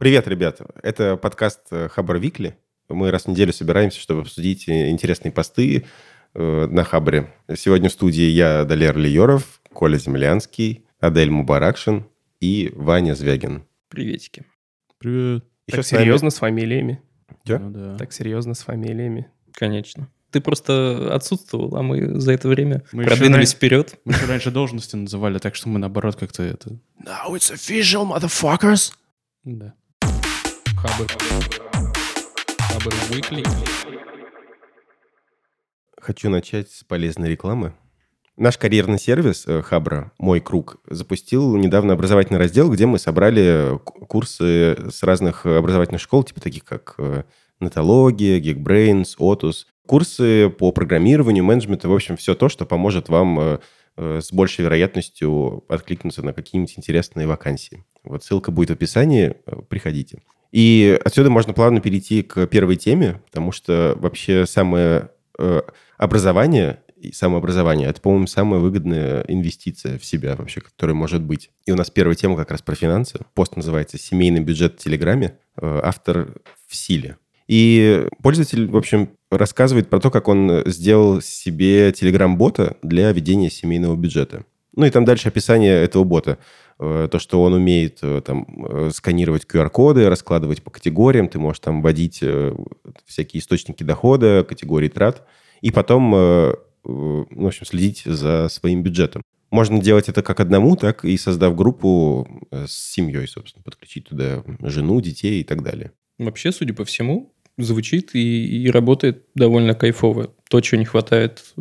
[0.00, 0.64] Привет, ребята.
[0.82, 2.56] Это подкаст э, Хабр Викли.
[2.88, 5.84] Мы раз в неделю собираемся, чтобы обсудить э, интересные посты
[6.32, 7.34] э, на Хабре.
[7.54, 12.06] Сегодня в студии я, Далер Лиоров, Коля Землянский, Адель Мубаракшин
[12.40, 13.66] и Ваня Звягин.
[13.90, 14.46] Приветики.
[14.96, 15.44] Привет.
[15.66, 17.02] Еще так с серьезно с фамилиями.
[17.44, 17.58] Да?
[17.58, 17.96] Ну да.
[17.98, 19.30] Так серьезно с фамилиями.
[19.52, 20.08] Конечно.
[20.30, 24.00] Ты просто отсутствовал, а мы за это время Мы еще продвинулись раньше- вперед.
[24.06, 26.70] Мы еще раньше должности называли, так что мы наоборот как-то это...
[27.04, 28.94] Now it's official, motherfuckers!
[29.44, 29.74] Да.
[30.82, 31.06] Хабр.
[32.58, 33.46] Хабр Weekly.
[36.00, 37.74] Хочу начать с полезной рекламы.
[38.36, 44.06] Наш карьерный сервис э, Хабра «Мой круг» запустил недавно образовательный раздел, где мы собрали к-
[44.06, 47.24] курсы с разных образовательных школ, типа таких как э,
[47.60, 49.66] Нетология, Geekbrains, Otus.
[49.86, 53.58] Курсы по программированию, менеджменту, в общем, все то, что поможет вам э,
[53.98, 57.84] э, с большей вероятностью откликнуться на какие-нибудь интересные вакансии.
[58.04, 60.22] Вот ссылка будет в описании, э, приходите.
[60.52, 65.62] И отсюда можно плавно перейти к первой теме, потому что вообще самое э,
[65.96, 71.50] образование и самообразование это, по-моему, самая выгодная инвестиция в себя вообще, которая может быть.
[71.64, 73.20] И у нас первая тема как раз про финансы.
[73.34, 75.38] Пост называется «Семейный бюджет в Телеграме».
[75.56, 76.34] Э, Автор
[76.66, 77.16] в силе.
[77.48, 83.96] И пользователь, в общем, рассказывает про то, как он сделал себе телеграм-бота для ведения семейного
[83.96, 84.44] бюджета.
[84.76, 86.38] Ну и там дальше описание этого бота.
[86.80, 91.60] Э, То, что он умеет э, там э, сканировать QR-коды, раскладывать по категориям, ты можешь
[91.60, 92.24] там вводить
[93.04, 95.26] всякие источники дохода, категории трат,
[95.60, 99.22] и потом, э, в общем, следить за своим бюджетом.
[99.50, 105.00] Можно делать это как одному, так и создав группу с семьей, собственно, подключить туда жену,
[105.02, 105.92] детей и так далее.
[106.18, 110.32] Вообще, судя по всему, звучит и, и работает довольно кайфово.
[110.48, 111.52] То, чего не хватает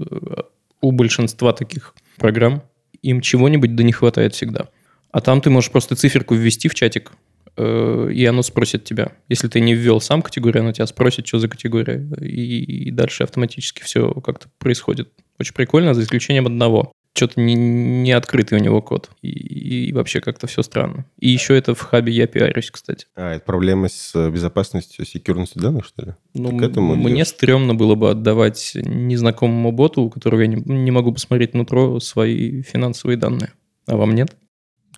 [0.81, 2.63] у большинства таких программ,
[3.01, 4.69] им чего-нибудь да не хватает всегда.
[5.11, 7.11] А там ты можешь просто циферку ввести в чатик,
[7.57, 9.13] э, и оно спросит тебя.
[9.27, 12.07] Если ты не ввел сам категорию, оно тебя спросит, что за категория.
[12.21, 15.09] И, и дальше автоматически все как-то происходит.
[15.39, 16.91] Очень прикольно, за исключением одного.
[17.15, 19.09] Что-то не, не открытый у него код.
[19.23, 21.05] И, и вообще как-то все странно.
[21.19, 23.07] И еще это в хабе я пиарюсь, кстати.
[23.15, 26.13] А, это проблема с э, безопасностью, секьюрностью данных, что ли?
[26.35, 27.29] Ну, Ты к этому мне идешь?
[27.29, 32.61] стрёмно было бы отдавать незнакомому боту, у которого я не, не могу посмотреть нутро, свои
[32.61, 33.53] финансовые данные.
[33.87, 34.35] А вам нет?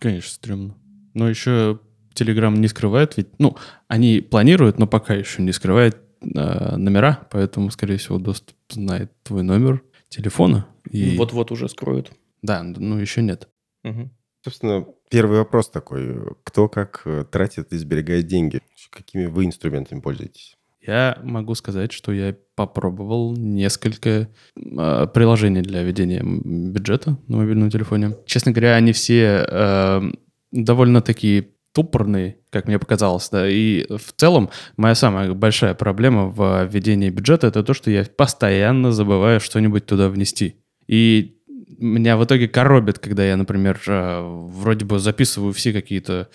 [0.02, 0.76] Конечно, стрёмно.
[1.14, 1.80] Но еще
[2.16, 3.56] Telegram не скрывает, ведь, ну,
[3.88, 9.44] они планируют, но пока еще не скрывает э, номера, поэтому, скорее всего, доступ знает твой
[9.44, 10.66] номер телефона.
[10.90, 11.16] И...
[11.18, 12.12] Вот-вот уже скроют.
[12.42, 13.48] Да, ну еще нет.
[13.84, 14.12] Мгм.
[14.44, 16.36] Собственно, первый вопрос такой.
[16.44, 18.60] Кто как э, тратит и сберегает деньги?
[18.90, 20.58] Какими вы инструментами пользуетесь?
[20.82, 28.18] Я могу сказать, что я попробовал несколько э, приложений для ведения бюджета на мобильном телефоне.
[28.26, 30.02] Честно говоря, они все э,
[30.52, 36.66] довольно такие тупорные, как мне показалось, да, и в целом моя самая большая проблема в
[36.66, 40.56] ведении бюджета это то, что я постоянно забываю что-нибудь туда внести.
[40.88, 41.38] И
[41.78, 46.30] меня в итоге коробит, когда я, например, э, вроде бы записываю все какие-то,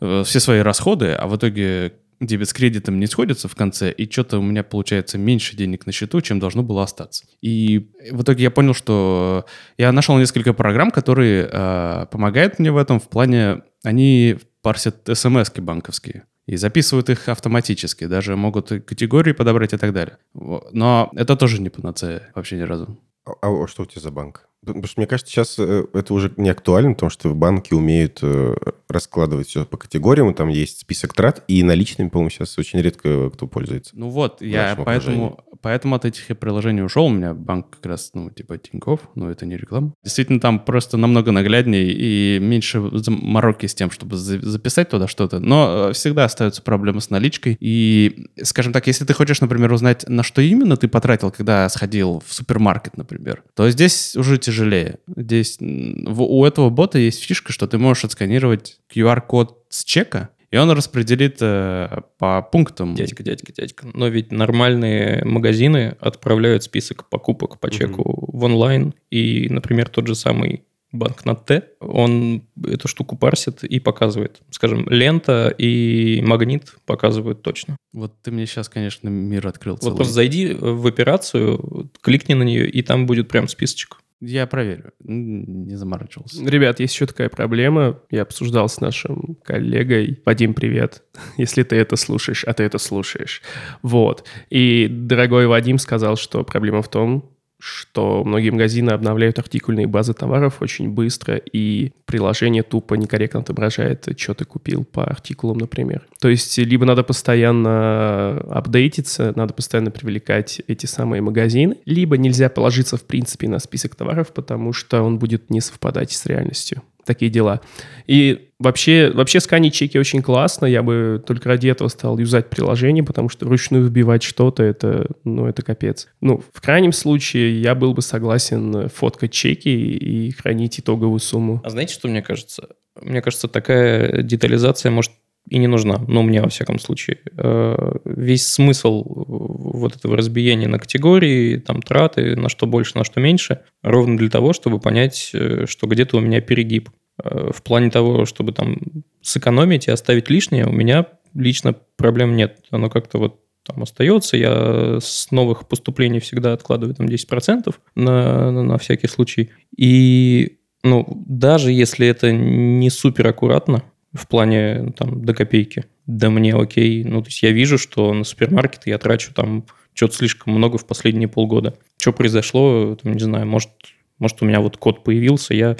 [0.00, 4.10] э, все свои расходы, а в итоге дебет с кредитом не сходится в конце, и
[4.10, 7.24] что-то у меня получается меньше денег на счету, чем должно было остаться.
[7.40, 9.46] И в итоге я понял, что
[9.78, 15.50] я нашел несколько программ, которые э, помогают мне в этом в плане, они парсят смс
[15.56, 20.18] банковские и записывают их автоматически, даже могут категории подобрать и так далее.
[20.34, 22.98] Но это тоже не панацея вообще ни разу.
[23.24, 24.49] А, а что у тебя за банк?
[24.64, 28.54] Потому что мне кажется, сейчас э, это уже не актуально, потому что банки умеют э,
[28.88, 33.46] раскладывать все по категориям, там есть список трат, и наличными, по-моему, сейчас очень редко кто
[33.46, 33.92] пользуется.
[33.94, 37.06] Ну вот, я поэтому, поэтому от этих приложений ушел.
[37.06, 39.94] У меня банк как раз, ну, типа Тинькофф, но это не реклама.
[40.04, 45.38] Действительно, там просто намного нагляднее и меньше мороки с тем, чтобы за- записать туда что-то.
[45.38, 47.56] Но э, всегда остаются проблемы с наличкой.
[47.60, 52.22] И, скажем так, если ты хочешь, например, узнать, на что именно ты потратил, когда сходил
[52.26, 54.98] в супермаркет, например, то здесь уже тяжелее.
[55.16, 60.56] Здесь в- у этого бота есть фишка, что ты можешь отсканировать QR-код с чека, и
[60.56, 62.94] он распределит э, по пунктам.
[62.96, 63.86] Дядька, дядька, дядька.
[63.94, 68.92] Но ведь нормальные магазины отправляют список покупок по чеку в онлайн.
[69.10, 74.40] И, например, тот же самый банк на Т, он эту штуку парсит и показывает.
[74.50, 77.76] Скажем, лента и магнит показывают точно.
[77.92, 79.90] Вот ты мне сейчас, конечно, мир открыл целый.
[79.92, 83.98] Вот просто зайди в операцию, кликни на нее, и там будет прям списочек.
[84.20, 84.92] Я проверю.
[84.98, 86.44] Не заморачивался.
[86.44, 88.00] Ребят, есть еще такая проблема.
[88.10, 90.20] Я обсуждал с нашим коллегой.
[90.26, 91.02] Вадим, привет.
[91.38, 93.40] Если ты это слушаешь, а ты это слушаешь.
[93.82, 94.24] Вот.
[94.50, 100.60] И дорогой Вадим сказал, что проблема в том, что многие магазины обновляют артикульные базы товаров
[100.60, 106.06] очень быстро, и приложение тупо некорректно отображает, что ты купил по артикулам, например.
[106.20, 112.96] То есть либо надо постоянно апдейтиться, надо постоянно привлекать эти самые магазины, либо нельзя положиться
[112.96, 117.60] в принципе на список товаров, потому что он будет не совпадать с реальностью такие дела.
[118.06, 120.66] И вообще, вообще сканить чеки очень классно.
[120.66, 125.46] Я бы только ради этого стал юзать приложение, потому что вручную вбивать что-то, это, ну,
[125.46, 126.08] это капец.
[126.20, 131.60] Ну, в крайнем случае, я был бы согласен фоткать чеки и хранить итоговую сумму.
[131.64, 132.68] А знаете, что мне кажется?
[133.00, 135.12] Мне кажется, такая детализация может
[135.48, 137.18] и не нужна, но мне, во всяком случае.
[137.36, 143.20] Э, весь смысл вот этого разбиения на категории, там, траты, на что больше, на что
[143.20, 146.90] меньше, ровно для того, чтобы понять, э, что где-то у меня перегиб.
[147.22, 148.78] Э, в плане того, чтобы там
[149.22, 152.58] сэкономить и оставить лишнее, у меня лично проблем нет.
[152.70, 154.36] Оно как-то вот там остается.
[154.36, 159.50] Я с новых поступлений всегда откладываю там 10% на, на, всякий случай.
[159.76, 163.82] И ну, даже если это не супер аккуратно,
[164.12, 167.04] в плане там до копейки, да мне окей.
[167.04, 170.86] Ну, то есть я вижу, что на супермаркеты я трачу там что-то слишком много в
[170.86, 171.74] последние полгода.
[172.00, 173.70] Что произошло, там, не знаю, может,
[174.18, 175.76] может у меня вот код появился, я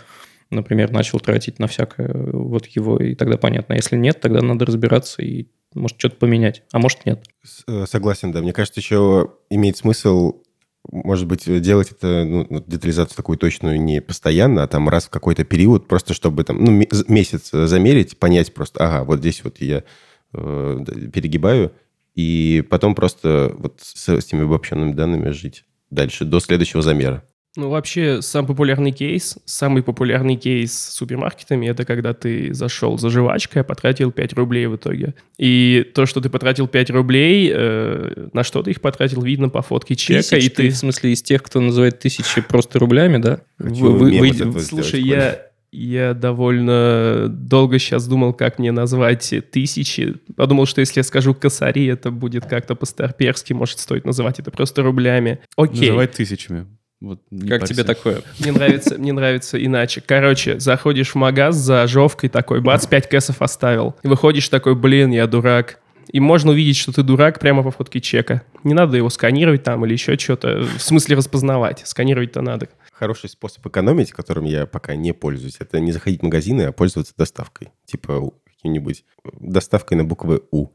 [0.50, 3.74] например, начал тратить на всякое вот его, и тогда понятно.
[3.74, 7.24] Если нет, тогда надо разбираться и может что-то поменять, а может нет.
[7.68, 8.40] Э, согласен, да.
[8.40, 10.42] Мне кажется, еще имеет смысл
[10.90, 15.44] может быть, делать это, ну, детализацию такую точную не постоянно, а там раз в какой-то
[15.44, 16.70] период, просто чтобы там, ну,
[17.08, 19.84] месяц замерить, понять просто, ага, вот здесь вот я
[20.32, 21.72] э, перегибаю,
[22.14, 27.24] и потом просто вот с, с этими обобщенными данными жить дальше, до следующего замера.
[27.56, 33.10] Ну, вообще, самый популярный кейс, самый популярный кейс с супермаркетами, это когда ты зашел за
[33.10, 35.14] жвачкой, а потратил 5 рублей в итоге.
[35.36, 39.62] И то, что ты потратил 5 рублей, э, на что ты их потратил, видно по
[39.62, 40.22] фотке чека.
[40.22, 40.68] Тысяч, и ты...
[40.68, 43.40] В смысле, из тех, кто называет тысячи просто рублями, да?
[43.58, 45.42] Вы, вы, вы, слушай, я,
[45.72, 50.14] я довольно долго сейчас думал, как мне назвать тысячи.
[50.36, 54.82] Подумал, что если я скажу косари, это будет как-то по-старперски, может, стоит называть это просто
[54.82, 55.40] рублями.
[55.56, 55.88] Окей.
[55.88, 56.66] Называй тысячами.
[57.00, 58.22] Вот как тебе такое?
[58.40, 60.02] Мне нравится, мне нравится иначе.
[60.04, 63.96] Короче, заходишь в магаз за жовкой такой, бац, 5 кэсов оставил.
[64.02, 65.80] И выходишь такой, блин, я дурак.
[66.12, 68.42] И можно увидеть, что ты дурак прямо по фотке чека.
[68.64, 70.60] Не надо его сканировать там или еще что-то.
[70.60, 71.82] В смысле распознавать.
[71.86, 72.68] Сканировать-то надо.
[72.92, 77.14] Хороший способ экономить, которым я пока не пользуюсь, это не заходить в магазины, а пользоваться
[77.16, 77.68] доставкой.
[77.86, 79.04] Типа каким-нибудь
[79.38, 80.68] доставкой на буквы У.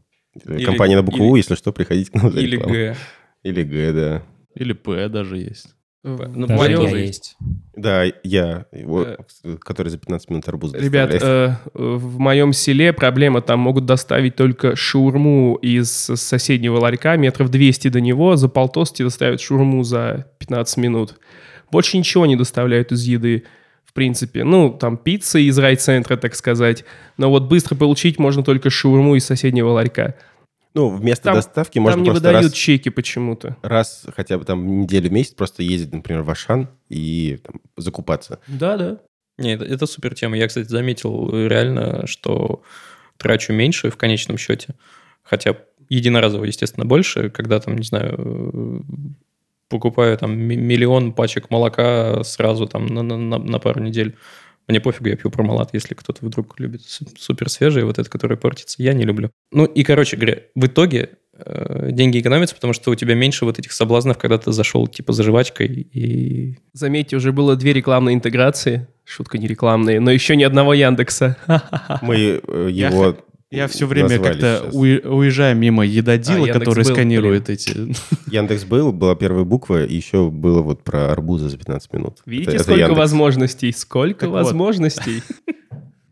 [0.44, 2.95] Или, Компания на букву или, У, если что, приходите к нам за Или Г.
[3.44, 4.24] Или Г, да.
[4.56, 5.75] Или П даже есть.
[6.07, 6.96] Ну, Даже моем...
[6.96, 7.36] есть.
[7.75, 9.07] Да, я, его,
[9.44, 14.36] э, который за 15 минут арбуз Ребят, э, в моем селе проблема, там могут доставить
[14.36, 20.78] только шурму из соседнего ларька, метров 200 до него, за полтости доставят шурму за 15
[20.78, 21.16] минут.
[21.72, 23.44] Больше ничего не доставляют из еды,
[23.84, 24.44] в принципе.
[24.44, 26.86] Ну, там пицца из райцентра, так сказать.
[27.18, 30.13] Но вот быстро получить можно только шурму из соседнего ларька.
[30.75, 33.56] Ну, вместо там, доставки можно там не просто выдают раз, чеки почему-то.
[33.62, 38.39] Раз хотя бы там неделю, месяц просто ездить, например, в Ашан и там, закупаться.
[38.48, 39.00] Да, да.
[39.38, 40.38] Не, это, это супер тема.
[40.38, 42.62] Я, кстати, заметил реально, что
[43.18, 44.75] трачу меньше в конечном счете.
[45.24, 45.56] Хотя
[45.88, 48.86] единоразово, естественно, больше, когда там, не знаю,
[49.69, 54.18] покупаю там миллион пачек молока сразу там на, на, на пару недель.
[54.68, 56.82] Мне пофигу, я пью промалат, если кто-то вдруг любит
[57.18, 58.82] супер свежий, вот этот, который портится.
[58.82, 59.30] Я не люблю.
[59.52, 63.60] Ну и, короче говоря, в итоге э, деньги экономятся, потому что у тебя меньше вот
[63.60, 66.58] этих соблазнов, когда ты зашел типа за жвачкой и...
[66.74, 68.88] Заметьте, уже было две рекламные интеграции.
[69.04, 71.38] Шутка не рекламные, но еще ни одного Яндекса.
[72.01, 73.18] Мы э, его
[73.52, 77.56] я все время как-то уезжаю мимо едодила, а, который был, сканирует блин.
[77.58, 77.96] эти...
[78.34, 82.20] Яндекс был, была первая буква, и еще было вот про арбузы за 15 минут.
[82.25, 83.72] Видите, это, сколько это возможностей?
[83.72, 85.22] Сколько так возможностей?
[85.46, 85.56] Вот.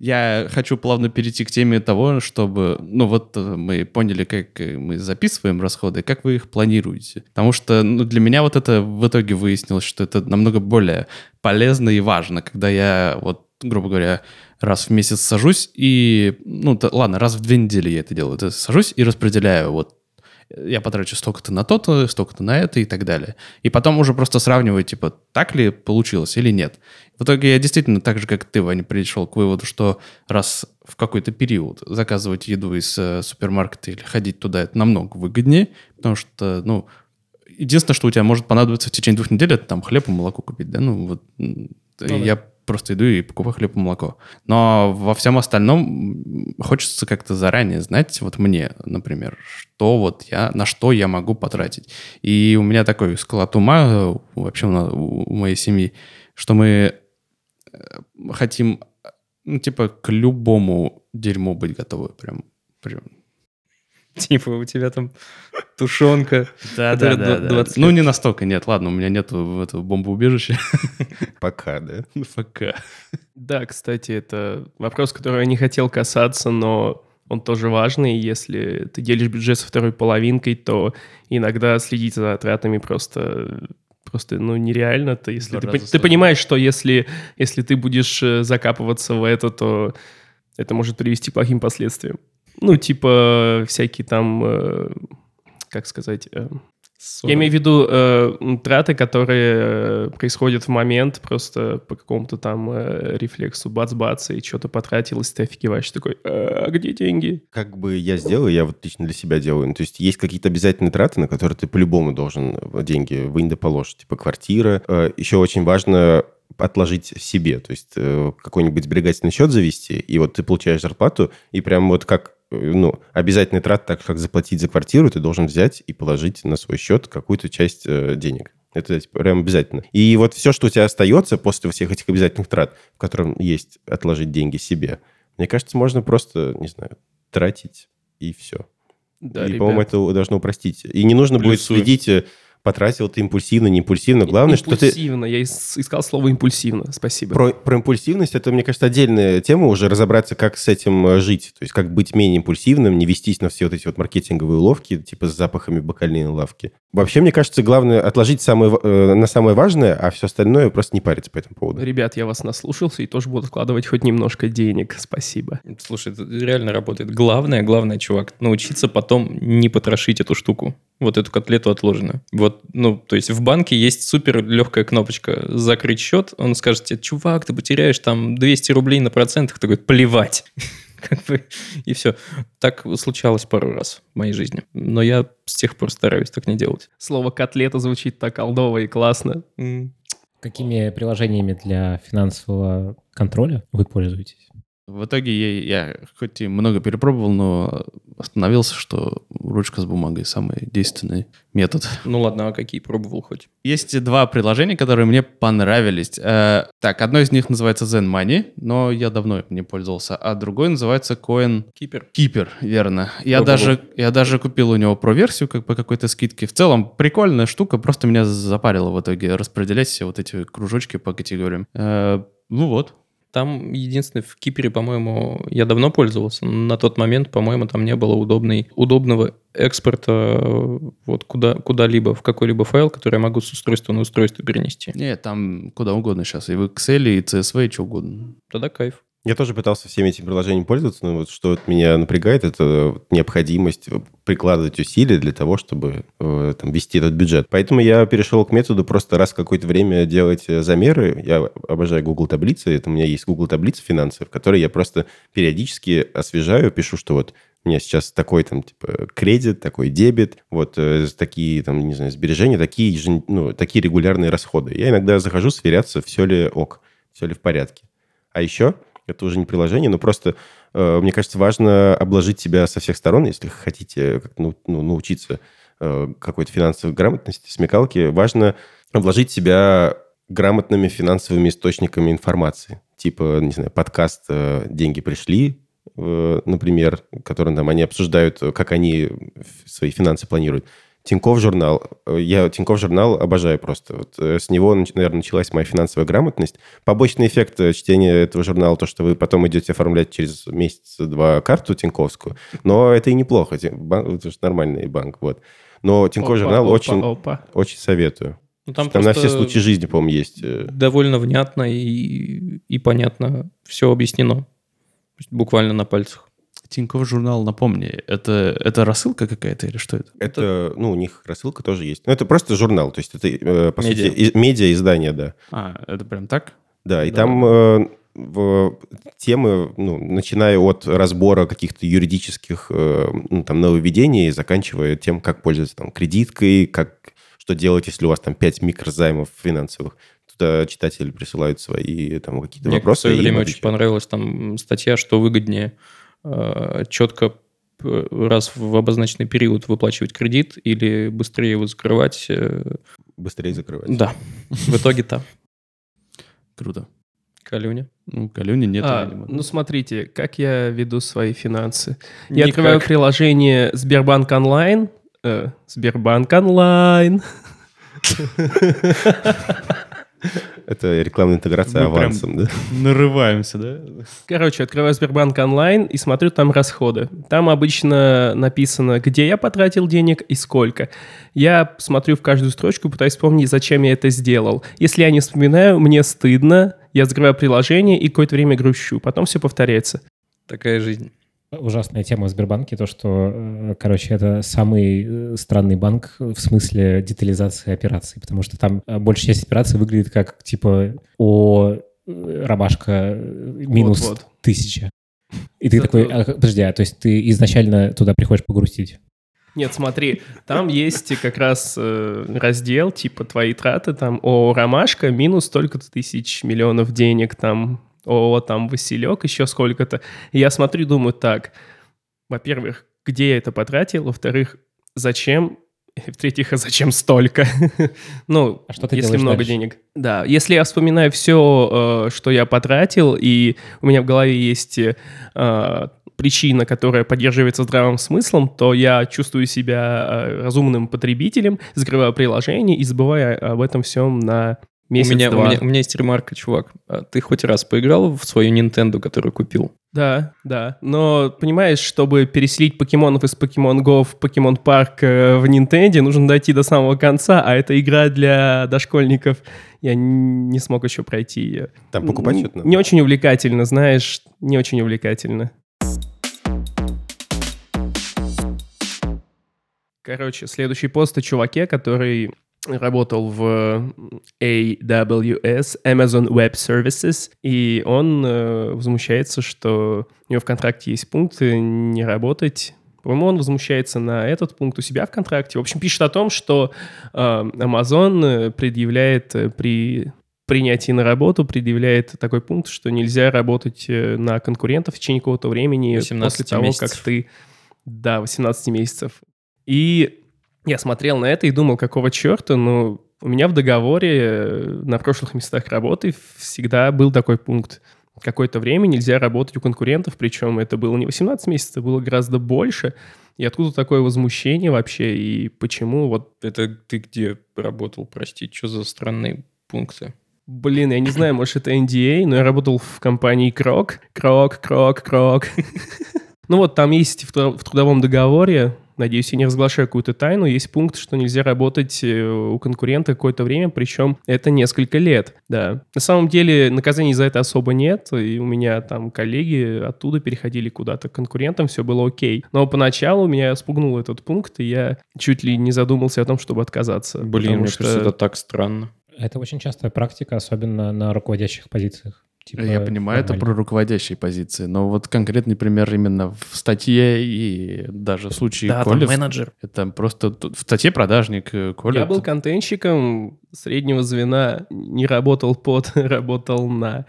[0.04, 4.78] Я хочу плавно перейти к теме того, чтобы, ну вот э, мы поняли, как э,
[4.78, 7.22] мы записываем расходы, как вы их планируете.
[7.22, 11.08] Потому что ну, для меня вот это в итоге выяснилось, что это намного более
[11.42, 14.22] полезно и важно, когда я вот, грубо говоря,
[14.64, 18.36] раз в месяц сажусь и, ну, то, ладно, раз в две недели я это делаю.
[18.36, 19.98] Это сажусь и распределяю вот
[20.56, 23.36] я потрачу столько-то на то-то, столько-то на это и так далее.
[23.64, 26.80] И потом уже просто сравниваю, типа, так ли получилось или нет.
[27.18, 30.96] В итоге я действительно так же, как ты, Ваня, пришел к выводу, что раз в
[30.96, 36.62] какой-то период заказывать еду из э, супермаркета или ходить туда, это намного выгоднее, потому что,
[36.64, 36.88] ну,
[37.48, 40.42] единственное, что у тебя может понадобиться в течение двух недель, это там хлеб и молоко
[40.42, 44.18] купить, да, ну, вот ну, я просто иду и покупаю хлеб и молоко.
[44.46, 50.66] Но во всем остальном хочется как-то заранее знать, вот мне, например, что вот я, на
[50.66, 51.90] что я могу потратить.
[52.22, 55.94] И у меня такой склад ума, вообще у моей семьи,
[56.34, 56.96] что мы
[57.72, 58.00] э,
[58.32, 58.80] хотим,
[59.46, 62.10] ну, типа, к любому дерьму быть готовы.
[62.10, 62.46] Прям,
[62.82, 63.04] прям
[64.16, 65.12] Типа у тебя там
[65.78, 66.48] тушенка.
[66.78, 67.64] Да, да, да.
[67.76, 68.68] Ну, не настолько, нет.
[68.68, 70.58] Ладно, у меня нет этого бомбоубежища.
[71.40, 72.06] Пока, да?
[72.36, 72.76] Пока.
[73.36, 78.18] Да, кстати, это вопрос, который я не хотел касаться, но он тоже важный.
[78.18, 80.94] Если ты делишь бюджет со второй половинкой, то
[81.30, 83.68] иногда следить за тратами просто
[84.12, 85.16] просто ну, нереально.
[85.16, 89.96] То если ты, ты понимаешь, что если, если ты будешь э, закапываться в это, то
[90.56, 92.20] это может привести к плохим последствиям.
[92.62, 94.90] Ну, типа всякие там, э,
[95.70, 96.28] как сказать...
[96.32, 96.48] Э,
[97.24, 102.70] я имею в виду э, траты, которые э, происходят в момент просто по какому-то там
[102.72, 107.44] э, рефлексу бац-бац, и что-то потратилось, ты офигеваешь такой, а где деньги?
[107.50, 109.68] Как бы я сделал, я вот лично для себя делаю.
[109.68, 113.96] Ну, то есть есть какие-то обязательные траты, на которые ты по-любому должен деньги да положь.
[113.96, 114.82] Типа квартира.
[114.88, 116.24] Э, еще очень важно
[116.58, 121.62] отложить себе, то есть э, какой-нибудь сберегательный счет завести, и вот ты получаешь зарплату, и
[121.62, 125.94] прям вот как ну, обязательный трат, так как заплатить за квартиру, ты должен взять и
[125.94, 128.52] положить на свой счет какую-то часть э, денег.
[128.74, 129.84] Это прям обязательно.
[129.92, 133.80] И вот все, что у тебя остается после всех этих обязательных трат, в котором есть
[133.86, 135.00] отложить деньги себе,
[135.38, 136.98] мне кажется, можно просто, не знаю,
[137.32, 138.68] тратить и все.
[139.20, 140.86] Да, и, по-моему, это должно упростить.
[140.86, 141.52] И не нужно Плюсую.
[141.52, 142.26] будет следить э,
[142.64, 144.26] потратил ты импульсивно, не импульсивно.
[144.26, 144.88] Главное, что ты...
[144.88, 147.34] Импульсивно, я искал слово импульсивно, спасибо.
[147.34, 151.54] Про, про импульсивность, это, мне кажется, отдельная тема уже, разобраться, как с этим э, жить.
[151.60, 154.98] То есть, как быть менее импульсивным, не вестись на все вот эти вот маркетинговые уловки,
[154.98, 156.72] типа с запахами бакальной лавки.
[156.94, 161.02] Вообще, мне кажется, главное отложить самое, э, на самое важное, а все остальное просто не
[161.02, 161.84] париться по этому поводу.
[161.84, 164.96] Ребят, я вас наслушался и тоже буду вкладывать хоть немножко денег.
[164.98, 165.60] Спасибо.
[165.80, 167.12] Слушай, это реально работает.
[167.12, 172.22] Главное, главное, чувак, научиться потом не потрошить эту штуку вот эту котлету отложенную.
[172.32, 176.34] Вот, ну, то есть в банке есть супер легкая кнопочка «Закрыть счет».
[176.38, 179.60] Он скажет тебе, чувак, ты потеряешь там 200 рублей на процентах.
[179.60, 180.46] Такой, плевать.
[180.96, 181.46] Как бы,
[181.86, 182.16] и все.
[182.60, 184.64] Так случалось пару раз в моей жизни.
[184.74, 186.90] Но я с тех пор стараюсь так не делать.
[186.98, 189.44] Слово «котлета» звучит так колдово и классно.
[190.40, 194.50] Какими приложениями для финансового контроля вы пользуетесь?
[194.86, 197.86] В итоге я, я хоть и много перепробовал, но
[198.18, 201.88] остановился, что ручка с бумагой самый действенный метод.
[202.04, 203.48] Ну ладно, а какие пробовал хоть?
[203.64, 206.20] Есть два приложения, которые мне понравились.
[206.22, 210.70] Э, так, одно из них называется Zen Money, но я давно не пользовался, а другой
[210.70, 212.04] называется Coin Keeper.
[212.18, 213.12] Keeper, верно.
[213.24, 216.46] Я даже, я даже купил у него про-версию как по какой-то скидке.
[216.46, 221.14] В целом, прикольная штука, просто меня запарило в итоге распределять все вот эти кружочки по
[221.14, 221.68] категориям.
[221.74, 222.96] Э, ну вот,
[223.34, 226.46] там единственное, в Кипере, по-моему, я давно пользовался.
[226.46, 232.22] На тот момент, по-моему, там не было удобной, удобного экспорта э, вот куда, куда-либо, в
[232.22, 234.92] какой-либо файл, который я могу с устройства на устройство перенести.
[234.94, 236.50] Нет, там куда угодно сейчас.
[236.50, 238.36] И в Excel, и CSV, и что угодно.
[238.52, 239.04] Тогда кайф.
[239.26, 243.88] Я тоже пытался всеми этими приложениями пользоваться, но вот что вот меня напрягает, это необходимость
[244.26, 247.48] прикладывать усилия для того, чтобы э, там, вести этот бюджет.
[247.50, 251.24] Поэтому я перешел к методу просто раз в какое-то время делать э, замеры.
[251.26, 252.76] Я обожаю Google таблицы.
[252.76, 257.14] Это у меня есть Google таблица финансов, в которой я просто периодически освежаю, пишу, что
[257.14, 261.94] вот у меня сейчас такой там типа кредит, такой дебет, вот э, такие там, не
[261.94, 263.00] знаю, сбережения, такие,
[263.30, 264.78] ну, такие регулярные расходы.
[264.78, 266.82] Я иногда захожу сверяться, все ли ок,
[267.14, 267.86] все ли в порядке.
[268.34, 268.76] А еще
[269.08, 270.36] это уже не приложение, но просто,
[270.74, 275.40] э, мне кажется, важно обложить себя со всех сторон, если хотите ну, научиться
[275.80, 278.56] э, какой-то финансовой грамотности, смекалки, важно
[278.92, 279.98] обложить себя
[280.30, 282.82] грамотными финансовыми источниками информации.
[282.96, 285.60] Типа, не знаю, подкаст э, «Деньги пришли»,
[285.96, 289.10] например, который там они обсуждают, как они
[289.66, 290.66] свои финансы планируют.
[291.04, 291.84] Тиньков журнал.
[292.08, 293.96] Я Тиньков журнал обожаю просто.
[293.98, 296.56] Вот э, с него, наверное, началась моя финансовая грамотность.
[296.86, 301.76] Побочный эффект э, чтения этого журнала, то, что вы потом идете оформлять через месяц-два карту
[301.76, 302.38] Тиньковскую.
[302.64, 303.56] Но это и неплохо.
[303.56, 305.18] Это же нормальный банк.
[305.20, 305.42] Вот.
[305.82, 307.46] Но Тиньков опа, журнал опа, очень, опа.
[307.54, 308.40] очень советую.
[308.66, 310.42] Ну, там, там на все случаи жизни, по-моему, есть.
[310.42, 310.68] Э.
[310.72, 314.48] Довольно внятно и, и понятно все объяснено.
[315.30, 316.30] Буквально на пальцах.
[316.74, 320.12] Тинькофф журнал, напомни, это, это рассылка какая-то или что это?
[320.20, 322.08] Это, ну, у них рассылка тоже есть.
[322.08, 324.10] Ну, это просто журнал, то есть это, э, по медиа.
[324.10, 325.36] сути, медиа-издание, да.
[325.52, 326.54] А, это прям так?
[326.84, 327.18] Да, и да.
[327.18, 328.80] там э, в
[329.18, 335.76] темы, ну, начиная от разбора каких-то юридических э, ну, там, нововведений, заканчивая тем, как пользоваться
[335.76, 339.96] там кредиткой, как, что делать, если у вас там 5 микрозаймов финансовых.
[340.32, 343.00] туда читатели присылают свои там какие-то Мне вопросы.
[343.00, 345.74] в свое и время очень понравилась там статья, что выгоднее
[346.90, 347.30] четко
[347.78, 352.26] п- раз в обозначенный период выплачивать кредит или быстрее его закрывать.
[352.30, 352.76] э,
[353.18, 353.96] Быстрее закрывать.
[353.98, 354.14] Да,
[354.50, 355.22] в итоге-то.
[356.56, 356.88] Круто.
[357.44, 357.88] Калюня.
[358.08, 359.26] Ну, Калюни нет, А, видимо.
[359.28, 361.98] ну смотрите, как я веду свои финансы.
[362.30, 362.50] Я Никак.
[362.50, 364.90] открываю приложение Сбербанк онлайн.
[365.24, 367.22] э, Сбербанк онлайн.
[370.66, 372.48] Это рекламная интеграция Мы прям- авансом, да?
[372.72, 373.80] Нарываемся, да?
[374.28, 377.10] Короче, открываю Сбербанк онлайн и смотрю там расходы.
[377.30, 380.90] Там обычно написано, где я потратил денег и сколько.
[381.34, 384.64] Я смотрю в каждую строчку, пытаюсь вспомнить, зачем я это сделал.
[384.78, 389.00] Если я не вспоминаю, мне стыдно, я закрываю приложение и какое-то время грущу.
[389.00, 390.02] Потом все повторяется.
[390.48, 391.12] Такая жизнь.
[391.60, 397.02] Ужасная тема в Сбербанке, то, что, э, короче, это самый э, странный банк в смысле
[397.02, 403.16] детализации операций, потому что там э, большая часть операций выглядит как, типа, о, ромашка э,
[403.68, 404.28] минус Вот-вот.
[404.42, 404.90] тысяча.
[405.60, 409.00] И ты Зато- такой, а, подожди, а то есть ты изначально туда приходишь погрустить?
[409.56, 415.46] Нет, смотри, там есть как раз э, раздел, типа твои траты, там, о, ромашка, минус
[415.46, 420.02] столько-то тысяч миллионов денег, там, о, там, Василек, еще сколько-то.
[420.32, 421.52] И я смотрю, думаю, так,
[422.30, 424.58] во-первых, где я это потратил, во-вторых,
[424.96, 425.58] зачем,
[425.96, 427.46] и в-третьих, а зачем столько?
[428.28, 429.52] ну, А что ты если много дальше?
[429.52, 429.78] денег.
[429.96, 434.96] Да, если я вспоминаю все, что я потратил, и у меня в голове есть э,
[436.16, 442.84] причина, которая поддерживается здравым смыслом, то я чувствую себя э, разумным потребителем, закрываю приложение и
[442.84, 444.58] забываю об этом всем на
[444.94, 445.48] У меня, у, месяц-два.
[445.48, 446.72] меня, у меня есть ремарка, чувак.
[446.88, 449.72] А Ты хоть раз поиграл в свою Nintendo, которую купил?
[449.92, 450.78] Да, да.
[450.82, 456.28] Но, понимаешь, чтобы переселить покемонов из Pokemon Go в Pokemon Park э, в Nintendo, нужно
[456.28, 459.38] дойти до самого конца, а это игра для дошкольников.
[459.82, 461.70] Я не смог еще пройти ее.
[461.92, 462.70] Там покупать что-то надо?
[462.70, 465.52] Не очень увлекательно, знаешь, не очень увлекательно.
[470.04, 472.32] Короче, следующий пост о чуваке, который
[472.68, 473.94] работал в
[474.42, 481.60] AWS, Amazon Web Services, и он э, возмущается, что у него в контракте есть пункты
[481.60, 482.76] не работать.
[483.02, 485.60] По-моему, он возмущается на этот пункт у себя в контракте.
[485.60, 486.72] В общем, пишет о том, что
[487.14, 490.14] э, Amazon э, предъявляет э, при
[490.46, 495.50] принятии на работу предъявляет такой пункт, что нельзя работать э, на конкурентов в течение какого-то
[495.50, 496.90] времени 18 после того, месяцев.
[496.92, 497.28] как ты...
[497.86, 499.22] Да, 18 месяцев.
[499.66, 500.23] И
[500.66, 504.98] я смотрел на это и думал, какого черта, ну, у меня в договоре э, на
[505.00, 507.82] прошлых местах работы всегда был такой пункт.
[508.22, 512.38] Какое-то время нельзя работать у конкурентов, причем это было не 18 месяцев, это было гораздо
[512.38, 512.94] больше.
[513.38, 518.50] И откуда такое возмущение вообще, и почему вот Это ты где работал, прости?
[518.54, 520.14] Что за странные пункты?
[520.46, 524.00] Блин, я не знаю, может, это NDA, но я работал в компании Крок.
[524.14, 525.48] Крок, Крок, Крок.
[526.50, 530.96] Ну вот, там есть в трудовом договоре, надеюсь, я не разглашаю какую-то тайну, есть пункт,
[530.98, 535.84] что нельзя работать э, у конкурента какое-то время, причем это несколько лет, да.
[535.96, 540.70] На самом деле наказаний за это особо нет, и у меня там коллеги оттуда переходили
[540.70, 542.44] куда-то к конкурентам, все было окей.
[542.52, 546.62] Но поначалу меня спугнул этот пункт, и я чуть ли не задумался о том, чтобы
[546.62, 547.20] отказаться.
[547.20, 548.90] Блин, потому мне что- кажется, это так странно.
[549.18, 552.23] Это очень частая практика, особенно на руководящих позициях.
[552.46, 557.86] Типа, Я понимаю, это про руководящие позиции, но вот конкретный пример именно в статье и
[557.88, 559.54] даже в случае Да, Коли, менеджер.
[559.62, 562.02] это просто в статье продажник э, Коля.
[562.02, 567.06] Я был контентщиком среднего звена, не работал под, работал на.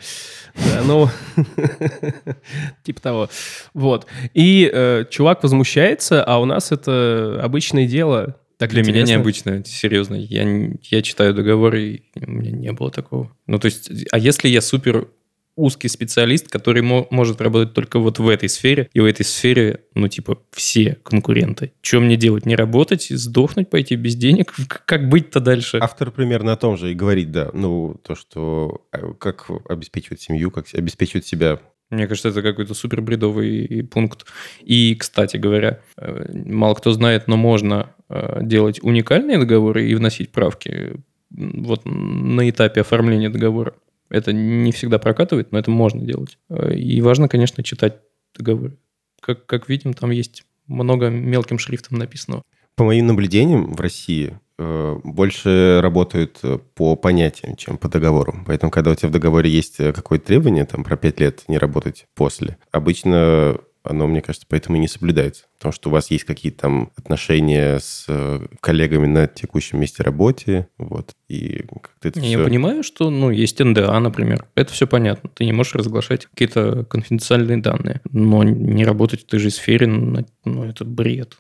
[0.55, 1.09] Да, ну,
[2.85, 3.29] типа того.
[3.73, 4.07] Вот.
[4.35, 8.37] И э, чувак возмущается, а у нас это обычное дело.
[8.57, 9.13] Так Для меня интересно.
[9.13, 10.15] необычно, серьезно.
[10.15, 11.83] Я, я читаю договоры,
[12.15, 13.33] и у меня не было такого.
[13.49, 15.09] Ну, то есть, а если я супер
[15.57, 19.81] узкий специалист, который мо- может работать только вот в этой сфере, и в этой сфере,
[19.95, 21.73] ну, типа, все конкуренты.
[21.81, 22.47] Что мне делать?
[22.47, 24.55] Не работать, сдохнуть, пойти без денег?
[24.87, 25.79] Как быть-то дальше?
[25.81, 27.51] Автор примерно о том же и говорит, да.
[27.53, 31.61] Ну, то, что э, как обеспечивать семью, как обеспечивать себя.
[31.91, 34.27] Мне кажется, это какой-то супер бредовый пункт.
[34.63, 40.33] И, кстати говоря, э, мало кто знает, но можно э, делать уникальные договоры и вносить
[40.33, 40.95] правки
[41.31, 43.75] вот на этапе оформления договора.
[44.15, 46.39] Это не всегда прокатывает, но это можно делать.
[46.49, 47.99] Э, И важно, конечно, читать
[48.39, 48.79] договоры.
[49.21, 52.43] Как, как видим, там есть много мелким шрифтом написанного.
[52.77, 58.37] По моим наблюдениям в России э, больше работают э, по понятиям, чем по договору.
[58.47, 62.07] Поэтому, когда у тебя в договоре есть какое-то требование, там, про 5 лет не работать
[62.15, 65.45] после, обычно оно, мне кажется, поэтому и не соблюдается.
[65.59, 70.69] Потому что у вас есть какие-то там отношения с э, коллегами на текущем месте работы,
[70.79, 72.45] вот, и как-то это Я все...
[72.45, 74.47] понимаю, что, ну, есть НДА, например.
[74.55, 75.31] Это все понятно.
[75.31, 78.01] Ты не можешь разглашать какие-то конфиденциальные данные.
[78.11, 81.37] Но не работать в той же сфере, ну, ну, это бред.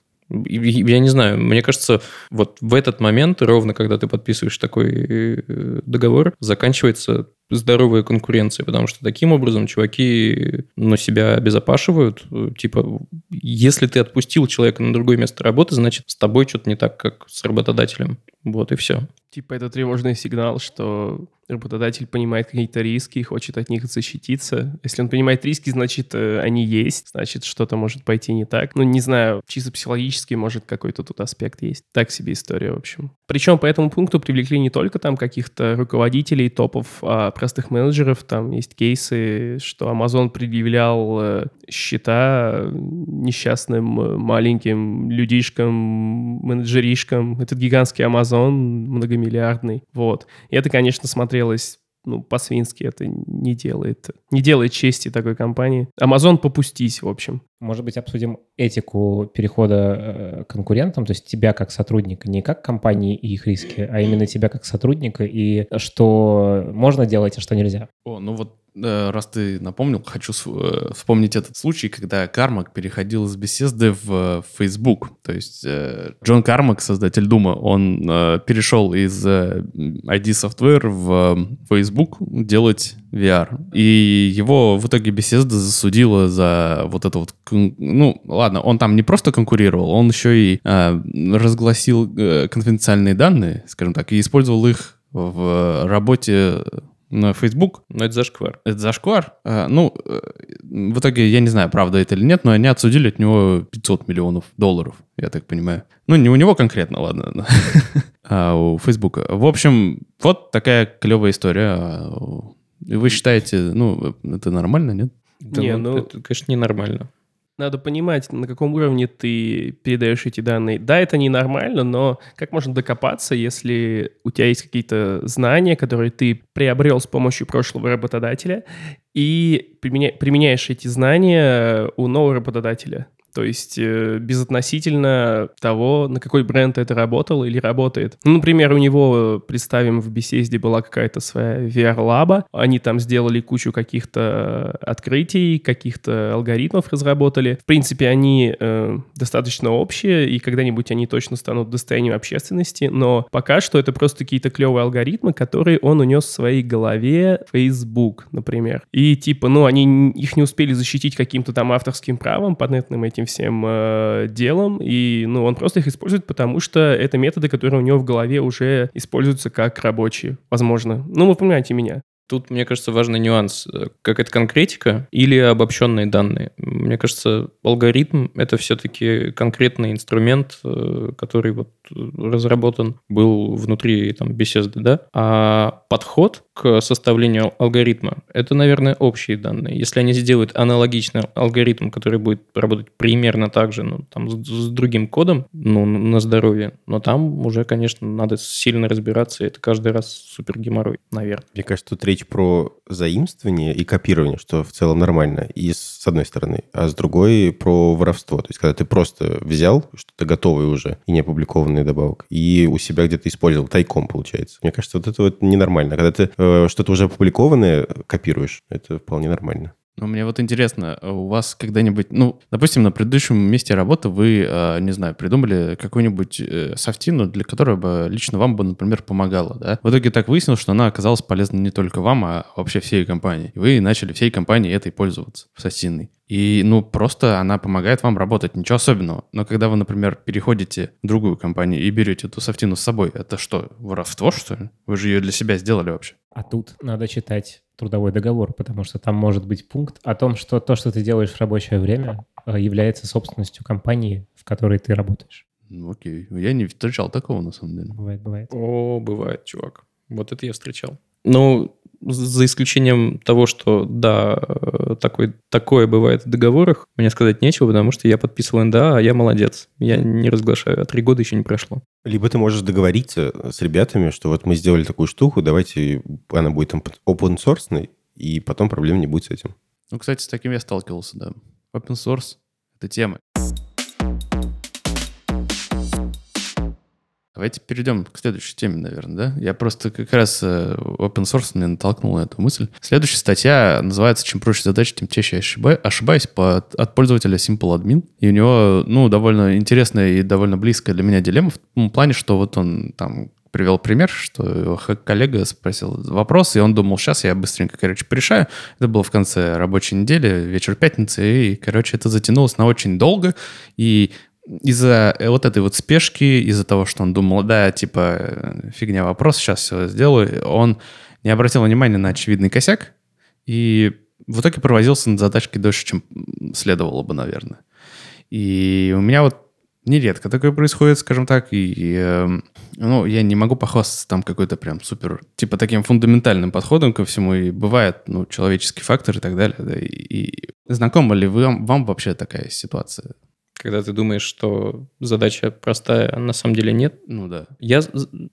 [0.46, 5.80] Я не знаю, мне кажется, вот в этот момент, ровно когда ты подписываешь такой э,
[5.84, 12.24] договор, заканчивается здоровая конкуренция, потому что таким образом чуваки ну, себя обезопашивают.
[12.56, 16.96] Типа, если ты отпустил человека на другое место работы, значит, с тобой что-то не так,
[16.96, 18.18] как с работодателем.
[18.44, 19.06] Вот и все.
[19.34, 24.78] Типа это тревожный сигнал, что работодатель понимает какие-то риски и хочет от них защититься.
[24.82, 28.74] Если он понимает риски, значит, э, они есть, значит, что-то может пойти не так.
[28.74, 31.84] Ну, не знаю, чисто психологически, может, какой-то тут аспект есть.
[31.92, 33.10] Так себе история, в общем.
[33.26, 38.22] Причем по этому пункту привлекли не только там каких-то руководителей, топов, а простых менеджеров.
[38.22, 47.40] Там есть кейсы, что Amazon предъявлял э, счета несчастным э, маленьким людишкам, менеджеришкам.
[47.40, 48.50] Этот гигантский Amazon
[49.24, 49.82] многомиллиардный.
[49.92, 50.26] Вот.
[50.50, 55.88] И это, конечно, смотрелось ну, по-свински это не делает, не делает чести такой компании.
[55.98, 57.40] Amazon попустись, в общем.
[57.60, 63.16] Может быть, обсудим этику перехода э, конкурентам, то есть тебя как сотрудника, не как компании
[63.16, 67.88] и их риски, а именно тебя как сотрудника, и что можно делать, а что нельзя.
[68.04, 73.36] О, ну вот раз ты напомнил, хочу э, вспомнить этот случай, когда Кармак переходил из
[73.36, 75.10] беседы в э, Facebook.
[75.22, 81.36] То есть э, Джон Кармак, создатель Дума, он э, перешел из э, ID Software в
[81.38, 83.72] э, Facebook делать VR.
[83.72, 87.34] И его в итоге беседа засудила за вот это вот...
[87.50, 91.00] Ну, ладно, он там не просто конкурировал, он еще и э,
[91.32, 96.64] разгласил э, конфиденциальные данные, скажем так, и использовал их в работе
[97.14, 97.82] на Facebook.
[97.88, 98.60] Но это зашквар.
[98.64, 99.32] Это зашквар.
[99.44, 100.20] Э, Ну, э,
[100.62, 104.08] в итоге, я не знаю, правда это или нет, но они отсудили от него 500
[104.08, 105.84] миллионов долларов, я так понимаю.
[106.06, 107.46] Ну, не у него конкретно, ладно,
[108.28, 109.24] а у Фейсбука.
[109.28, 111.76] В общем, вот такая клевая история.
[111.78, 112.10] А
[112.80, 115.12] вы считаете, ну, это нормально, нет?
[115.40, 117.08] Да, Не, ну, ну- это, конечно, ненормально.
[117.58, 120.80] Надо понимать, на каком уровне ты передаешь эти данные.
[120.80, 126.42] Да, это ненормально, но как можно докопаться, если у тебя есть какие-то знания, которые ты
[126.52, 128.64] приобрел с помощью прошлого работодателя,
[129.14, 133.06] и применя- применяешь эти знания у нового работодателя?
[133.34, 138.16] То есть э, безотносительно того, на какой бренд это работал или работает.
[138.24, 143.72] Ну, например, у него, представим, в беседе была какая-то своя VR-лаба, они там сделали кучу
[143.72, 147.58] каких-то открытий, каких-то алгоритмов разработали.
[147.60, 153.60] В принципе, они э, достаточно общие, и когда-нибудь они точно станут достоянием общественности, но пока
[153.60, 158.84] что это просто какие-то клевые алгоритмы, которые он унес в своей голове Facebook, например.
[158.92, 163.64] И типа, ну, они их не успели защитить каким-то там авторским правом, патентным этим всем
[163.66, 167.98] э, делом, и, ну, он просто их использует, потому что это методы, которые у него
[167.98, 171.04] в голове уже используются как рабочие, возможно.
[171.08, 172.02] Ну, вы понимаете меня.
[172.26, 173.66] Тут, мне кажется, важный нюанс.
[173.72, 176.52] э, Какая-то конкретика или обобщенные данные.
[176.56, 184.32] Мне кажется, алгоритм— это все-таки конкретный инструмент, э, который вот э, разработан был внутри там,
[184.32, 185.00] беседы, да?
[185.12, 189.78] А подход к составлению алгоритма— это, наверное, общие данные.
[189.78, 194.68] Если они сделают аналогичный алгоритм, который будет работать примерно так же, ну, там, с, с
[194.70, 199.92] другим кодом, ну, на здоровье, но там уже, конечно, надо сильно разбираться, и это каждый
[199.92, 201.46] раз супер геморрой, наверное.
[201.54, 206.24] Мне кажется, тут речь про заимствование и копирование, что в целом нормально, и с одной
[206.24, 208.38] стороны, а с другой про воровство.
[208.38, 212.78] То есть, когда ты просто взял что-то готовое уже и не опубликованное добавок, и у
[212.78, 214.58] себя где-то использовал тайком, получается.
[214.62, 215.96] Мне кажется, вот это вот ненормально.
[215.96, 219.74] Когда ты э, что-то уже опубликованное копируешь, это вполне нормально.
[219.96, 224.80] Ну, мне вот интересно, у вас когда-нибудь, ну, допустим, на предыдущем месте работы вы, э,
[224.80, 229.78] не знаю, придумали какую-нибудь э, софтину, для которой бы лично вам бы, например, помогала, да?
[229.82, 233.52] В итоге так выяснилось, что она оказалась полезна не только вам, а вообще всей компании.
[233.54, 236.10] И вы начали всей компании этой пользоваться, софтиной.
[236.26, 239.24] И, ну, просто она помогает вам работать, ничего особенного.
[239.32, 243.36] Но когда вы, например, переходите в другую компанию и берете эту софтину с собой, это
[243.36, 244.70] что, воровство, что ли?
[244.86, 246.14] Вы же ее для себя сделали вообще.
[246.30, 250.60] А тут надо читать трудовой договор, потому что там может быть пункт о том, что
[250.60, 255.46] то, что ты делаешь в рабочее время, э, является собственностью компании, в которой ты работаешь.
[255.68, 256.26] Ну, окей.
[256.30, 257.92] Я не встречал такого, на самом деле.
[257.92, 258.48] Бывает, бывает.
[258.52, 259.84] О, бывает, чувак.
[260.08, 260.98] Вот это я встречал.
[261.24, 267.66] Ну, за исключением того, что, да, э, такой, такое бывает в договорах, мне сказать нечего,
[267.66, 269.68] потому что я подписывал НДА, а я молодец.
[269.78, 271.82] Я не разглашаю, а три года еще не прошло.
[272.04, 276.70] Либо ты можешь договориться с ребятами, что вот мы сделали такую штуку, давайте она будет
[276.70, 279.54] там open source, и потом проблем не будет с этим.
[279.90, 281.32] Ну, кстати, с таким я сталкивался, да.
[281.74, 282.36] open source—
[282.78, 283.18] это тема.
[287.34, 289.40] Давайте перейдем к следующей теме, наверное, да?
[289.40, 292.68] Я просто как раз э, open source меня натолкнул на эту мысль.
[292.80, 297.76] Следующая статья называется «Чем проще задача, тем чаще я ошиба- ошибаюсь» по, от пользователя Simple
[297.76, 298.04] Admin.
[298.20, 302.12] И у него, ну, довольно интересная и довольно близкая для меня дилемма в том плане,
[302.12, 307.24] что вот он там привел пример, что его коллега спросил вопрос, и он думал, сейчас
[307.24, 308.46] я быстренько, короче, порешаю.
[308.78, 313.34] Это было в конце рабочей недели, вечер пятницы, и, короче, это затянулось на очень долго,
[313.76, 314.12] и
[314.46, 319.04] из-за э, вот этой вот спешки, из-за того, что он думал, да, типа, э, фигня
[319.04, 320.78] вопрос, сейчас все сделаю, он
[321.22, 322.92] не обратил внимания на очевидный косяк,
[323.46, 323.92] и
[324.26, 326.04] в итоге провозился над задачкой дольше, чем
[326.54, 327.60] следовало бы, наверное.
[328.30, 329.44] И у меня вот
[329.84, 332.28] нередко такое происходит, скажем так, и, и, э,
[332.76, 337.34] ну, я не могу похвастаться там какой-то прям супер, типа таким фундаментальным подходом ко всему,
[337.34, 341.84] и бывает, ну, человеческий фактор и так далее, да, и, и знакома ли вам, вам
[341.84, 343.14] вообще такая ситуация?
[343.54, 347.00] Когда ты думаешь, что задача простая, а на самом деле нет.
[347.06, 347.46] Ну да.
[347.60, 347.80] Я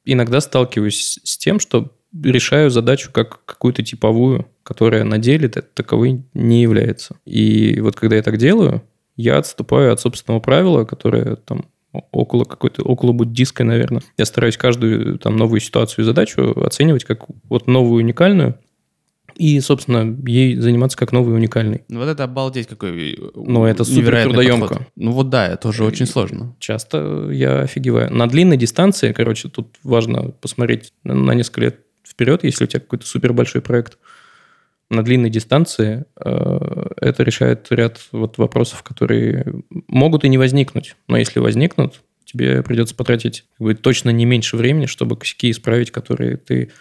[0.03, 6.23] иногда сталкиваюсь с тем, что решаю задачу как какую-то типовую, которая на деле та- таковой
[6.33, 7.15] не является.
[7.25, 8.83] И вот когда я так делаю,
[9.15, 11.65] я отступаю от собственного правила, которое там
[12.11, 14.01] около какой-то, около буддистской, наверное.
[14.17, 18.57] Я стараюсь каждую там новую ситуацию и задачу оценивать как вот новую уникальную,
[19.41, 21.81] и, собственно, ей заниматься как новый уникальный.
[21.89, 24.67] Ну вот это обалдеть какой э, Ну, это супер трудоемко.
[24.67, 24.87] подход.
[24.95, 26.55] Ну вот да, это уже очень сложно.
[26.59, 28.13] Часто я офигеваю.
[28.13, 32.79] На длинной дистанции, короче, тут важно посмотреть на- на несколько лет вперед, если у тебя
[32.81, 33.97] какой-то супер большой проект.
[34.89, 39.45] На длинной дистанции э, это решает ряд вот вопросов, которые
[39.87, 40.95] могут и не возникнуть.
[41.07, 45.91] Но если возникнут, тебе придется потратить как бы, точно не меньше времени, чтобы косяки исправить,
[45.91, 46.71] которые ты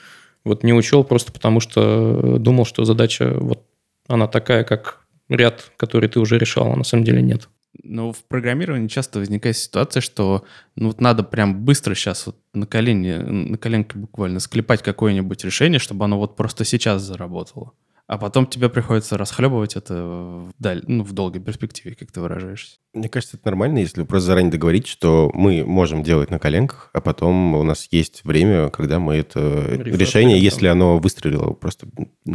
[0.44, 3.64] вот не учел просто потому, что думал, что задача вот
[4.08, 7.48] она такая, как ряд, который ты уже решал, а на самом деле нет.
[7.82, 12.66] Но в программировании часто возникает ситуация, что ну вот надо прям быстро сейчас вот на
[12.66, 17.72] колени, на коленке буквально склепать какое-нибудь решение, чтобы оно вот просто сейчас заработало.
[18.10, 22.78] А потом тебе приходится расхлебывать это вдаль, ну, в долгой перспективе, как ты выражаешься.
[22.92, 27.00] Мне кажется, это нормально, если просто заранее договорить, что мы можем делать на коленках, а
[27.00, 30.42] потом у нас есть время, когда мы это Рефакторинг, решение, да.
[30.42, 31.86] если оно выстрелило, просто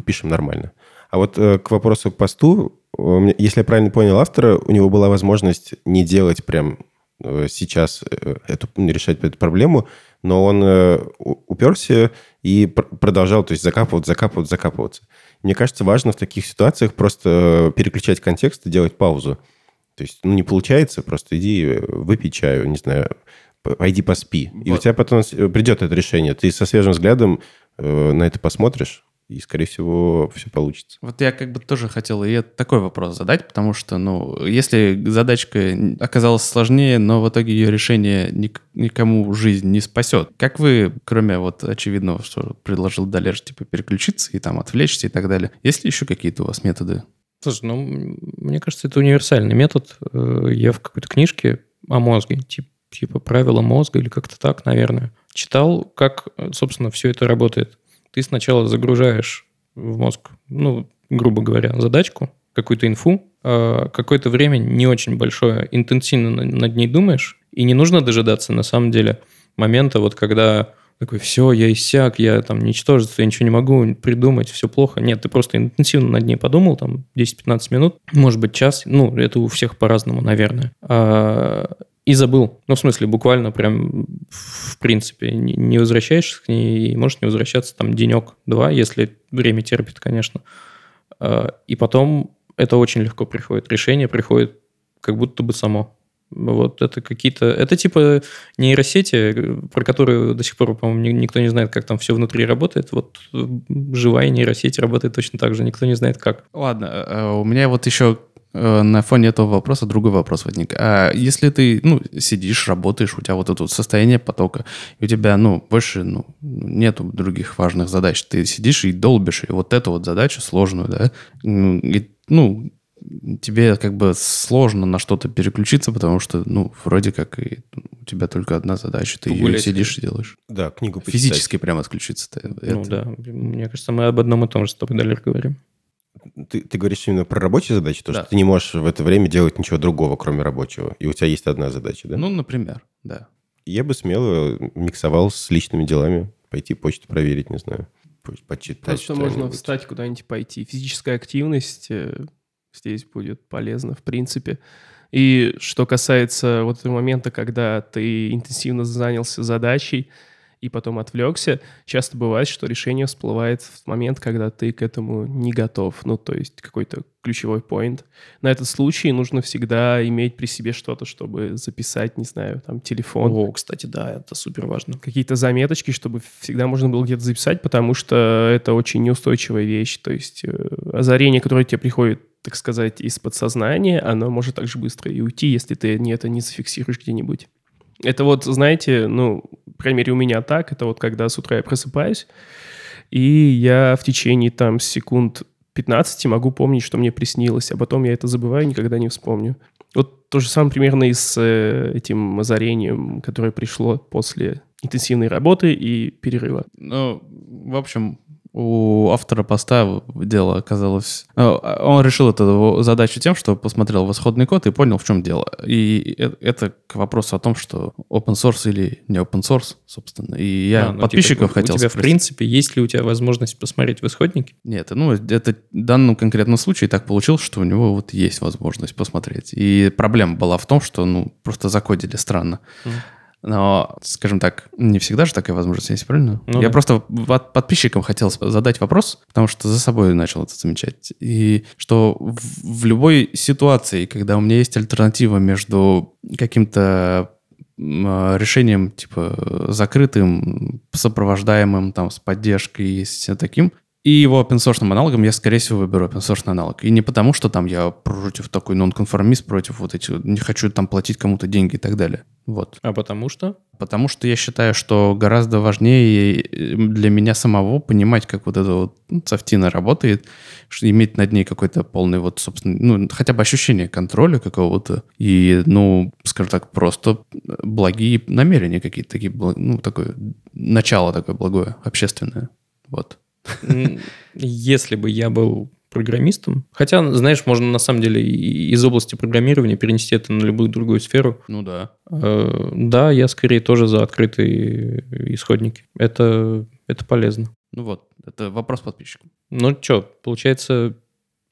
[0.05, 0.71] пишем нормально.
[1.09, 4.89] А вот э, к вопросу к посту, меня- если я правильно понял автора, у него
[4.89, 6.79] была возможность не делать прям
[7.21, 9.89] э, сейчас э, эту, решать эту проблему,
[10.23, 12.11] но он э, уперся
[12.43, 15.01] и пр- продолжал, то есть закапываться, закапываться, закапываться.
[15.45, 19.38] Мне кажется, важно в таких ситуациях просто переключать контекст и делать паузу.
[19.93, 23.15] То есть, ну, не получается, просто иди э, выпей чаю, не знаю,
[23.62, 24.49] пойди поспи.
[24.63, 24.81] И у Вот.
[24.81, 26.34] тебя потом э, придет это решение.
[26.34, 27.41] Ты со свежим взглядом
[27.77, 30.97] э, на это посмотришь, и, скорее всего, все получится.
[31.01, 35.75] Вот я как бы тоже хотел и такой вопрос задать, потому что, ну, если задачка
[35.99, 41.39] оказалась сложнее, но в итоге ее решение ник- никому жизнь не спасет, как вы, кроме
[41.39, 45.89] вот очевидного, что предложил Далер, типа переключиться и там отвлечься и так далее, есть ли
[45.89, 47.01] еще какие-то у вас методы?
[47.41, 49.97] Слушай, ну, мне кажется, это универсальный метод.
[50.13, 51.59] Э, Я в какой-то книжке
[51.89, 57.09] о мозге, тип- типа правила мозга или как-то так, наверное, читал, как, э, собственно, все
[57.09, 57.77] это работает.
[58.15, 64.88] Ты сначала загружаешь в мозг, ну, грубо говоря, задачку, какую-то инфу, э, какое-то время не
[64.88, 69.19] очень большое, интенсивно на- над ней думаешь, и не нужно дожидаться, на самом деле,
[69.58, 74.49] момента, вот когда такой, все, я иссяк, я там ничтожество, я ничего не могу придумать,
[74.49, 75.01] все плохо.
[75.01, 79.41] Нет, ты просто интенсивно над ней подумал, там, 10-15 минут, может быть, час, ну, это
[79.41, 80.71] у всех по-разному, наверное.
[80.82, 81.69] А,
[82.05, 82.61] и забыл.
[82.67, 87.75] Ну, в смысле, буквально прям, в принципе, не возвращаешься к ней, и можешь не возвращаться
[87.75, 90.41] там денек-два, если время терпит, конечно.
[91.19, 93.71] А, И потом это очень легко приходит.
[93.71, 94.59] Решение приходит
[95.01, 95.97] как будто бы само.
[96.31, 97.45] Вот это какие-то...
[97.45, 98.21] Это типа
[98.57, 102.15] нейросети, э, про которые до сих пор, по-моему, ни- никто не знает, как там все
[102.15, 102.91] внутри работает.
[102.91, 103.45] Вот э,
[103.93, 105.63] живая нейросеть работает точно так же.
[105.63, 106.45] Никто не знает, как.
[106.53, 110.73] Ладно, э, у меня вот еще э, на фоне этого вопроса другой вопрос возник.
[110.77, 114.65] А если ты, ну, сидишь, работаешь, у тебя вот это вот состояние потока,
[114.99, 119.51] и у тебя, ну, больше, ну, нету других важных задач, ты сидишь и долбишь, и
[119.51, 121.11] вот эту вот задачу сложную, да,
[121.43, 122.71] м, и, ну,
[123.41, 127.59] тебе как бы сложно на что-то переключиться, потому что, ну, вроде как и
[128.01, 130.37] у тебя только одна задача, ты ее Погулять сидишь и делаешь.
[130.49, 131.21] Да, книгу почитать.
[131.21, 132.29] Физически прям отключиться.
[132.43, 135.57] Ну да, мне кажется, мы об одном и том же с тобой далее говорим.
[136.49, 138.21] Ты, ты говоришь именно про рабочие задачи, то, Да.
[138.21, 140.95] что ты не можешь в это время делать ничего другого, кроме рабочего.
[140.99, 142.17] И у тебя есть одна задача, да?
[142.17, 143.28] Ну, например, да.
[143.65, 146.32] Я бы смело миксовал с личными делами.
[146.49, 147.88] Пойти почту проверить, не знаю.
[148.21, 150.63] по- Почитать Просто можно встать куда-нибудь пойти.
[150.65, 151.89] Физическая активность
[152.73, 154.60] здесь будет полезно, в принципе.
[155.12, 160.10] И что касается вот этого момента, когда ты интенсивно занялся задачей,
[160.65, 165.51] и потом отвлекся, часто бывает, что решение всплывает в момент, когда ты к этому не
[165.51, 166.04] готов.
[166.06, 168.01] Ну, то есть какой-то ключевой point.
[168.41, 173.32] На этот случай нужно всегда иметь при себе что-то, чтобы записать, не знаю, там, телефон.
[173.32, 174.97] О, кстати, да, это супер важно.
[174.97, 179.97] Какие-то заметочки, чтобы всегда можно было где-то записать, потому что это очень неустойчивая вещь.
[179.97, 184.78] То есть э, озарение, которое тебе приходит так сказать, из подсознания, оно может так же
[184.78, 187.47] быстро и уйти, если ты это не зафиксируешь где-нибудь.
[188.03, 189.43] Это вот, знаете, ну,
[189.77, 192.27] по крайней мере, у меня так, это вот когда с утра я просыпаюсь,
[193.12, 198.13] и я в течение там секунд 15 могу помнить, что мне приснилось, а потом я
[198.13, 199.58] это забываю, никогда не вспомню.
[199.93, 205.73] Вот то же самое примерно и с э, этим озарением, которое пришло после интенсивной работы
[205.73, 206.65] и перерыва.
[206.77, 207.21] Ну,
[207.65, 208.19] в общем,
[208.57, 211.25] у автора поста дело оказалось...
[211.35, 215.45] Э, он решил эту задачу тем, что посмотрел исходный код и понял, в чем дело.
[215.67, 220.35] И э, это к вопросу о том, что open source или не open source, собственно.
[220.35, 221.99] И я а, ну, подписчиков типа, хотел У тебя, спросить.
[221.99, 224.55] в принципе, есть ли у тебя возможность посмотреть в исходнике?
[224.63, 228.95] Нет, ну, это в данном конкретном случае так получилось, что у него вот есть возможность
[228.95, 229.51] посмотреть.
[229.51, 232.61] И проблема была в том, что, ну, просто закодили странно.
[232.85, 232.91] Mm.
[233.45, 236.41] Но, скажем так, не всегда же такая возможность есть, правильно?
[236.47, 236.73] Ну, Я да.
[236.73, 241.13] просто подписчикам хотел задать вопрос, потому что за собой начал это замечать.
[241.19, 247.29] И что в, в любой ситуации, когда у меня есть альтернатива между каким-то
[247.77, 253.73] решением, типа, закрытым, сопровождаемым, там, с поддержкой и с таким,
[254.05, 256.83] и его open аналогом я, скорее всего, выберу open аналог.
[256.83, 260.85] И не потому, что там я против такой нонконформист, против вот этих, не хочу там
[260.85, 262.23] платить кому-то деньги и так далее.
[262.45, 262.77] Вот.
[262.83, 263.57] А потому что?
[263.79, 268.71] Потому что я считаю, что гораздо важнее э, для меня самого понимать, как вот эта
[268.71, 270.27] вот ну, софтина работает,
[270.81, 275.01] иметь над ней какой-то полный вот, собственно, ну, хотя бы ощущение контроля какого-то.
[275.17, 277.21] И, ну, скажем так, просто
[277.63, 280.13] благие намерения какие-то такие, ну, такое
[280.53, 282.49] начало такое благое, общественное.
[282.87, 283.17] Вот.
[284.34, 286.65] Если бы я был программистом.
[286.73, 291.41] Хотя, знаешь, можно на самом деле из области программирования перенести это на любую другую сферу.
[291.47, 291.93] Ну да.
[292.12, 295.86] Э, да, я скорее тоже за открытые исходники.
[295.97, 297.55] Это, это полезно.
[297.71, 299.31] Ну вот, это вопрос подписчикам.
[299.49, 300.97] Ну что, получается,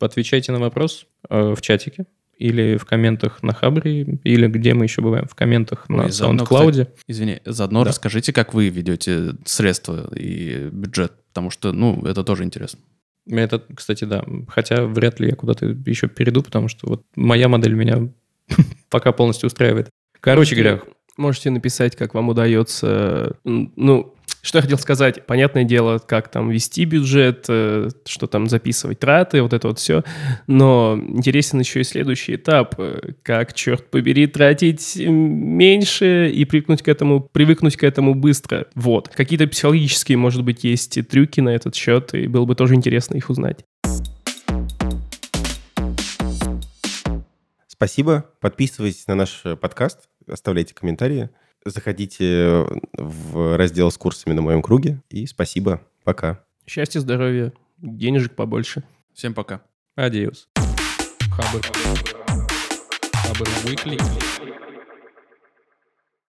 [0.01, 2.05] отвечайте на вопрос э, в чатике
[2.43, 6.89] или в комментах на Хабре, или где мы еще бываем, в комментах Ой, на SoundCloud.
[7.07, 7.89] Извини, заодно да.
[7.89, 12.81] расскажите, как вы ведете средства и бюджет, потому что, ну, это тоже интересно.
[13.29, 14.25] Это, кстати, да.
[14.49, 18.09] Хотя вряд ли я куда-то еще перейду, потому что вот моя модель меня
[18.89, 19.89] пока полностью устраивает.
[20.19, 20.81] Короче говоря...
[21.15, 25.25] Можете написать, как вам удается, ну, что я хотел сказать?
[25.25, 30.03] Понятное дело, как там вести бюджет, э, что там записывать траты, вот это вот все.
[30.47, 32.75] Но интересен еще и следующий этап.
[32.77, 38.67] Э, как, черт побери, тратить меньше и привыкнуть к этому, привыкнуть к этому быстро.
[38.75, 39.07] Вот.
[39.07, 43.29] Какие-то психологические, может быть, есть трюки на этот счет, и было бы тоже интересно их
[43.29, 43.63] узнать.
[47.69, 48.29] Спасибо.
[48.41, 51.29] Подписывайтесь на наш подкаст, оставляйте комментарии.
[51.65, 52.65] Заходите
[52.97, 55.01] в раздел с курсами на моем круге.
[55.09, 55.81] И спасибо.
[56.03, 56.43] Пока.
[56.65, 58.83] Счастья, здоровья, денежек побольше.
[59.13, 59.61] Всем пока.
[59.95, 60.49] Адиос.
[61.31, 61.61] Хабр.
[63.13, 64.72] Хабр Weekly.